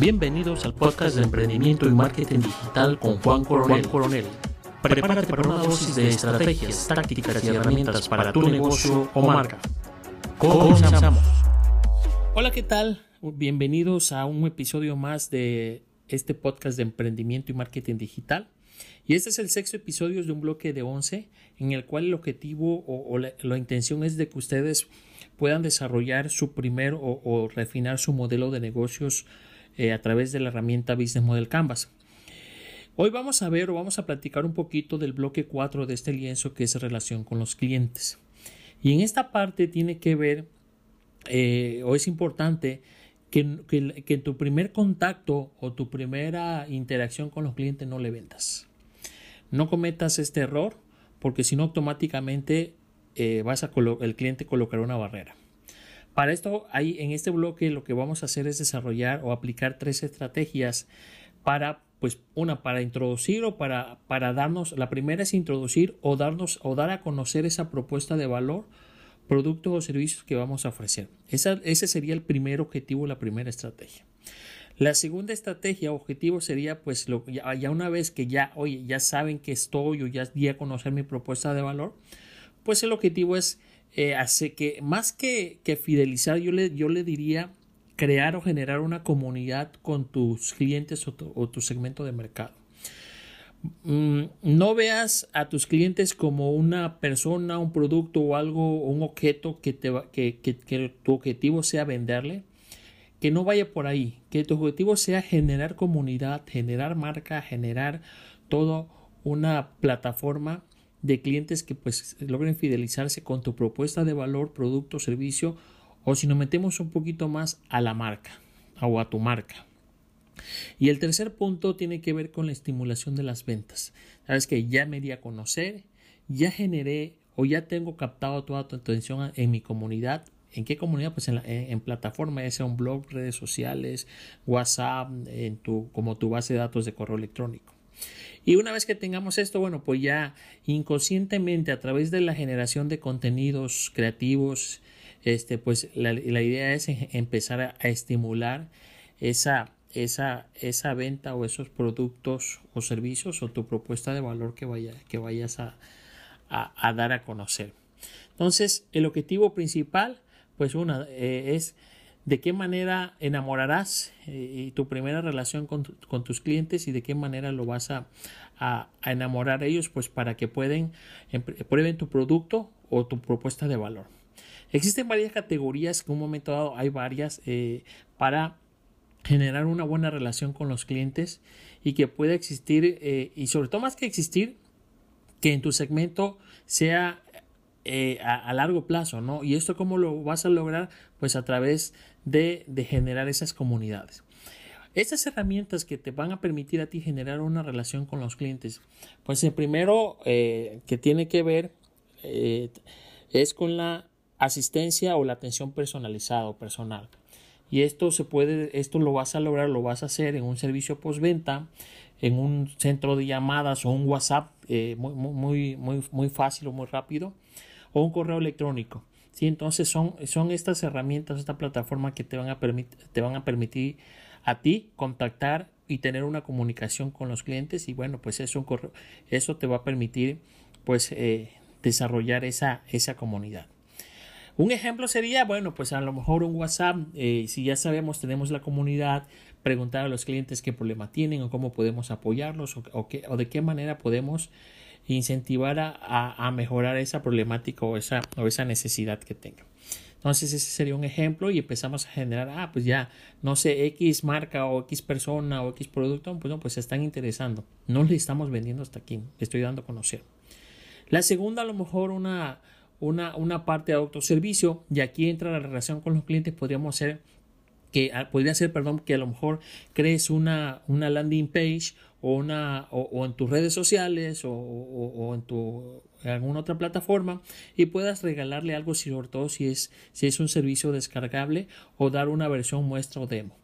[0.00, 3.86] Bienvenidos al podcast de emprendimiento y marketing digital con Juan Coronel.
[3.86, 4.24] Coronel.
[4.80, 9.58] Prepárate para una dosis de estrategias, tácticas y herramientas para tu negocio o marca.
[10.38, 11.22] Comenzamos.
[12.34, 13.02] Hola, ¿qué tal?
[13.20, 18.48] Bienvenidos a un episodio más de este podcast de emprendimiento y marketing digital.
[19.06, 21.28] Y este es el sexto episodio de un bloque de 11
[21.58, 24.86] en el cual el objetivo o, la, intención es de que ustedes
[25.36, 29.26] puedan desarrollar su primer o, refinar su modelo de negocios
[29.80, 31.90] eh, a través de la herramienta Business Model Canvas.
[32.96, 36.12] Hoy vamos a ver o vamos a platicar un poquito del bloque 4 de este
[36.12, 38.18] lienzo que es relación con los clientes.
[38.82, 40.44] Y en esta parte tiene que ver
[41.30, 42.82] eh, o es importante
[43.30, 48.66] que, que, tu primer contacto o tu primera interacción con los clientes no le vendas.
[49.50, 50.76] No cometas este error
[51.20, 52.74] porque si no automáticamente
[53.14, 53.70] eh, vas a
[54.02, 55.39] el cliente colocará una barrera.
[56.14, 59.78] Para esto, ahí en este bloque lo que vamos a hacer es desarrollar o aplicar
[59.78, 60.88] tres estrategias
[61.44, 66.58] para, pues, una para introducir o para, para darnos, la primera es introducir o darnos
[66.62, 68.66] o dar a conocer esa propuesta de valor,
[69.28, 71.08] productos o servicios que vamos a ofrecer.
[71.28, 74.04] ese sería el primer objetivo, la primera estrategia.
[74.80, 79.38] La segunda estrategia, objetivo sería, pues, lo, ya, una vez que ya, oye, ya saben
[79.38, 81.94] que estoy o ya di a conocer mi propuesta de valor,
[82.62, 83.60] pues el objetivo es
[83.94, 87.50] eh, hacer que, más que, fidelizar, yo le, yo le diría
[87.96, 92.52] crear o generar una comunidad con tus clientes o tu, segmento de mercado.
[93.84, 99.60] Mm, no veas a tus clientes como una persona, un producto o algo, un objeto
[99.60, 102.44] que, te, que, que tu objetivo sea venderle
[103.20, 108.00] que no vaya por ahí, que tu objetivo sea generar comunidad, generar marca, generar
[108.48, 108.86] toda
[109.22, 110.64] una plataforma
[111.02, 115.56] de clientes que pues logren fidelizarse con tu propuesta de valor, producto, servicio
[116.04, 118.40] o si nos metemos un poquito más a la marca
[118.80, 119.66] o a tu marca.
[120.78, 123.92] Y el tercer punto tiene que ver con la estimulación de las ventas.
[124.26, 125.84] Sabes que ya me di a conocer,
[126.28, 131.12] ya generé o ya tengo captado toda tu atención en mi comunidad, ¿En qué comunidad?
[131.12, 134.08] Pues en, en, plataforma, ya sea un blog, redes sociales,
[134.46, 137.74] WhatsApp, en tu, como tu base de datos de correo electrónico.
[138.50, 140.34] Y una vez que tengamos esto, bueno, pues ya
[140.66, 144.80] inconscientemente a través de la generación de contenidos creativos,
[145.22, 148.66] este, pues la, idea es empezar a, estimular
[149.20, 154.64] esa, esa, esa venta o esos productos o servicios o tu propuesta de valor que,
[154.66, 155.76] vaya, que vayas a,
[156.48, 157.72] a dar a conocer.
[158.32, 160.18] Entonces, el objetivo principal
[160.60, 161.74] pues una eh, es
[162.24, 167.52] de qué manera enamorarás eh, tu primera relación con, tus clientes y de qué manera
[167.52, 168.06] lo vas a,
[169.04, 170.92] enamorar a ellos, pues para que pueden,
[171.68, 174.04] prueben tu producto o tu propuesta de valor.
[174.70, 177.84] Existen varias categorías, en un momento dado hay varias eh,
[178.18, 178.56] para
[179.24, 181.40] generar una buena relación con los clientes
[181.82, 184.56] y que pueda existir y sobre todo más que existir
[185.40, 187.22] que en tu segmento sea
[187.86, 189.42] eh, a, largo plazo, ¿no?
[189.42, 190.90] Y esto cómo lo vas a lograr?
[191.18, 191.94] Pues a través
[192.26, 194.22] de, generar esas comunidades.
[194.94, 198.82] Estas herramientas que te van a permitir a ti generar una relación con los clientes,
[199.24, 201.72] pues el primero eh, que tiene que ver
[202.22, 202.68] eh,
[203.32, 207.08] es con la asistencia o la atención personalizada o personal.
[207.70, 210.58] Y esto se puede, esto lo vas a lograr, lo vas a hacer en un
[210.58, 211.66] servicio postventa,
[212.20, 216.86] en un centro de llamadas o un WhatsApp muy, muy, muy, muy fácil o muy
[216.86, 217.32] rápido
[217.92, 219.04] o un correo electrónico.
[219.32, 219.46] ¿sí?
[219.46, 223.96] Entonces son, son estas herramientas, esta plataforma que te van, a te van a permitir
[224.44, 229.66] a ti contactar y tener una comunicación con los clientes y bueno, pues eso, te
[229.66, 230.38] va a permitir
[230.84, 231.50] pues eh,
[231.82, 233.66] desarrollar esa, esa comunidad.
[234.56, 238.50] Un ejemplo sería, bueno, pues a lo mejor un WhatsApp, eh, si ya sabemos, tenemos
[238.50, 239.26] la comunidad,
[239.62, 243.60] preguntar a los clientes qué problema tienen o cómo podemos apoyarlos o, o de qué
[243.60, 244.50] manera podemos
[245.06, 249.64] incentivar a, mejorar esa problemática o esa, o esa necesidad que tenga.
[250.20, 253.08] Entonces ese sería un ejemplo y empezamos a generar, ah, pues ya,
[253.40, 257.02] no sé, X marca o X persona o X producto, pues no, pues se están
[257.02, 257.64] interesando.
[257.86, 260.22] No le estamos vendiendo hasta aquí, le estoy dando a conocer.
[261.08, 262.60] La segunda, a lo mejor una,
[263.00, 267.22] una, una parte de autoservicio, y aquí entra la relación con los clientes, podríamos ser
[267.90, 269.60] que ah, podría ser, perdón, que a lo mejor
[269.92, 276.02] crees una, una landing page o, una, o, en tus redes sociales o, en, tu,
[276.24, 277.42] alguna otra plataforma
[277.76, 282.28] y puedas regalarle algo, sobre todo si es, si es un servicio descargable o dar
[282.28, 283.56] una versión muestra o demo.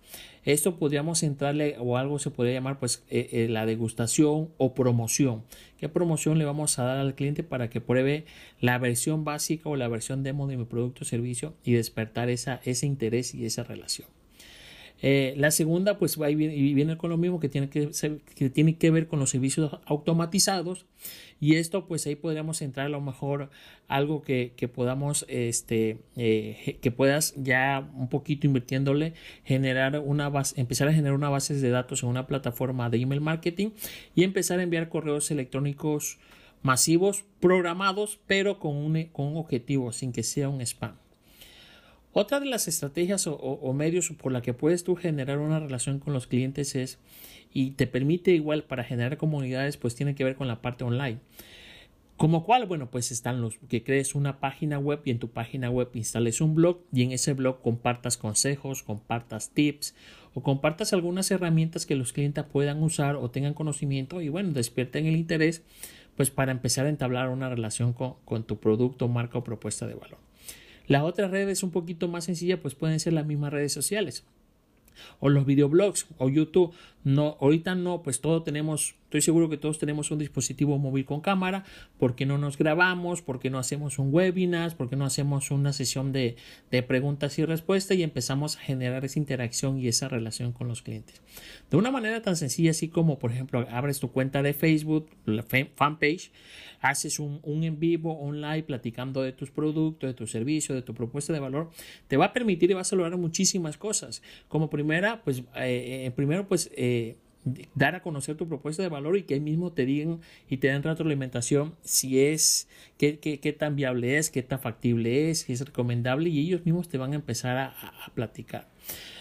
[0.44, 5.42] Esto podríamos entrarle o algo se podría llamar pues eh, eh, la degustación o promoción.
[5.76, 8.26] ¿Qué promoción le vamos a dar al cliente para que pruebe
[8.60, 12.60] la versión básica o la versión demo de mi producto o servicio y despertar esa,
[12.64, 14.15] ese interés y esa relación?
[15.02, 17.90] Eh, la segunda, pues va y viene, con lo mismo que tiene que,
[18.34, 20.86] que tiene que ver con los servicios automatizados.
[21.38, 23.50] Y esto, pues ahí podríamos entrar a lo mejor
[23.88, 29.12] algo que, podamos, este, eh, que puedas ya un poquito invirtiéndole,
[29.44, 33.20] generar una base, empezar a generar una base de datos en una plataforma de email
[33.20, 33.70] marketing
[34.14, 36.18] y empezar a enviar correos electrónicos
[36.62, 40.96] masivos programados, pero con un, con un objetivo, sin que sea un spam.
[42.18, 46.14] Otra de las estrategias o, medios por la que puedes tú generar una relación con
[46.14, 46.98] los clientes es
[47.52, 51.18] y te permite igual para generar comunidades pues tiene que ver con la parte online.
[52.16, 55.68] Como cual, bueno, pues están los que crees una página web y en tu página
[55.68, 59.94] web instales un blog y en ese blog compartas consejos, compartas tips
[60.32, 65.04] o compartas algunas herramientas que los clientes puedan usar o tengan conocimiento y bueno, despierten
[65.04, 65.64] el interés
[66.16, 69.96] pues para empezar a entablar una relación con, con tu producto, marca o propuesta de
[69.96, 70.25] valor.
[70.88, 74.24] Las otras redes un poquito más sencillas pues pueden ser las mismas redes sociales
[75.20, 76.72] o los videoblogs o YouTube.
[77.04, 81.20] No, ahorita no, pues todos tenemos Estoy seguro que todos tenemos un dispositivo móvil con
[81.20, 81.62] cámara.
[81.96, 83.22] ¿Por qué no nos grabamos?
[83.22, 84.76] ¿Por qué no hacemos un webinar?
[84.76, 86.34] ¿Por qué no hacemos una sesión de,
[86.88, 91.22] preguntas y respuestas y empezamos a generar esa interacción y esa relación con los clientes?
[91.70, 95.44] De una manera tan sencilla así como, por ejemplo, abres tu cuenta de Facebook, la
[95.44, 96.32] fanpage,
[96.80, 100.94] haces un, en vivo, un live platicando de tus productos, de tu servicio, de tu
[100.94, 101.70] propuesta de valor,
[102.08, 104.20] te va a permitir y vas a lograr muchísimas cosas.
[104.48, 107.18] Como primera, pues, eh, eh, primero, pues, eh,
[107.74, 110.68] dar a conocer tu propuesta de valor y que ahí mismo te digan y te
[110.68, 115.52] den retroalimentación si es, qué, qué, qué tan viable es, qué tan factible es, si
[115.52, 118.68] es recomendable y ellos mismos te van a empezar a, platicar.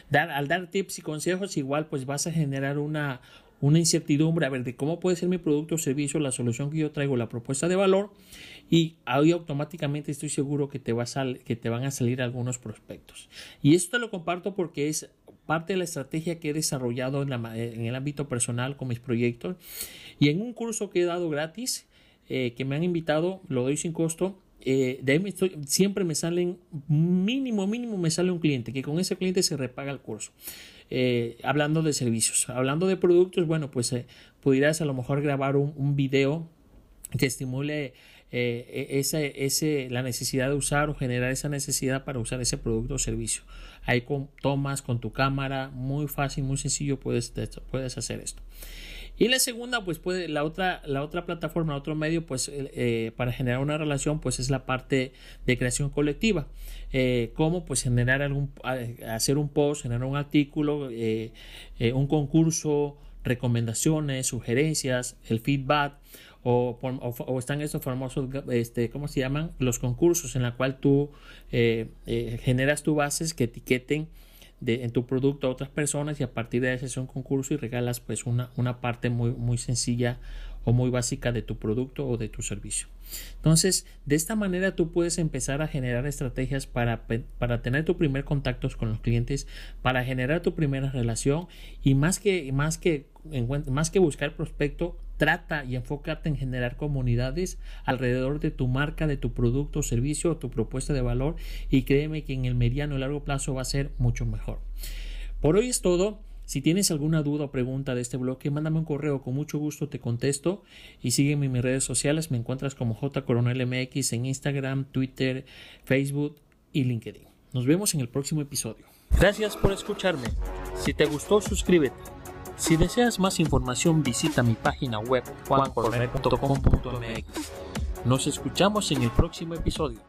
[0.10, 3.22] Dar, al dar tips y consejos igual pues vas a generar una,
[3.62, 6.78] una incertidumbre a ver de cómo puede ser mi producto o servicio, la solución que
[6.78, 8.12] yo traigo, la propuesta de valor
[8.70, 12.58] y ahí automáticamente estoy seguro que te, va a que te van a salir algunos
[12.58, 13.30] prospectos.
[13.62, 15.10] Y esto te lo comparto porque es
[15.46, 19.56] parte de la estrategia que he desarrollado en, el ámbito personal con mis proyectos
[20.20, 21.88] y en un curso que he dado gratis
[22.30, 24.40] eh, que me han invitado, lo doy sin costo.
[24.68, 25.36] Eh, de ahí
[25.68, 26.58] siempre me salen,
[26.88, 30.32] mínimo, mínimo me sale un cliente, que con ese cliente se repaga el curso.
[30.90, 33.94] Eh, hablando de servicios, hablando de productos, bueno, pues
[34.42, 36.50] pudieras a lo mejor grabar un video
[37.18, 37.94] que estimule
[38.32, 42.58] eh, e, ese, ese, la necesidad de usar o generar esa necesidad para usar ese
[42.58, 43.44] producto o servicio.
[43.84, 47.34] Ahí con, tomas con tu cámara, muy fácil, muy sencillo puedes,
[47.70, 48.42] puedes hacer esto.
[49.18, 53.32] Y la segunda, pues puede, la otra, la otra plataforma, otro medio, pues eh, para
[53.32, 55.14] generar una relación, pues es la parte
[55.46, 56.48] de creación colectiva.
[56.92, 58.52] Eh, cómo pues generar algún,
[59.08, 65.98] hacer un post, generar un artículo, un concurso, recomendaciones, sugerencias, el feedback
[66.44, 66.78] o,
[67.40, 69.52] están estos famosos, este, ¿cómo se llaman?
[69.58, 71.10] Los concursos en la cual tú
[71.52, 74.08] eh, eh, generas tus bases que etiqueten
[74.66, 77.58] en tu producto a otras personas y a partir de ese es un concurso y
[77.58, 80.20] regalas pues una, una parte muy, muy sencilla
[80.64, 82.88] o muy básica de tu producto o de tu servicio.
[83.36, 87.06] Entonces, de esta manera tú puedes empezar a generar estrategias para,
[87.38, 89.48] para tener tu primer contacto con los clientes,
[89.82, 91.48] para generar tu primera relación
[91.84, 93.06] y más que, más que,
[93.70, 99.18] más que buscar prospecto, trata y enfócate en generar comunidades alrededor de tu marca, de
[99.18, 101.36] tu producto servicio o tu propuesta de valor
[101.70, 104.60] y créeme que en el mediano y largo plazo va a ser mucho mejor.
[105.42, 106.20] Por hoy es todo.
[106.46, 109.90] Si tienes alguna duda o pregunta de este bloque, mándame un correo, con mucho gusto
[109.90, 110.64] te contesto
[111.02, 115.46] y sígueme en mis redes sociales, me encuentras como JCoronelMX en Instagram, Twitter,
[115.86, 116.36] Facebook
[116.72, 117.24] y LinkedIn.
[117.52, 118.86] Nos vemos en el próximo episodio.
[119.18, 120.28] Gracias por escucharme.
[120.78, 122.15] Si te gustó, suscríbete.
[122.58, 127.52] Si deseas más información, visita mi página web juancoronel.com.mx.
[128.06, 130.00] Nos escuchamos en el próximo episodio.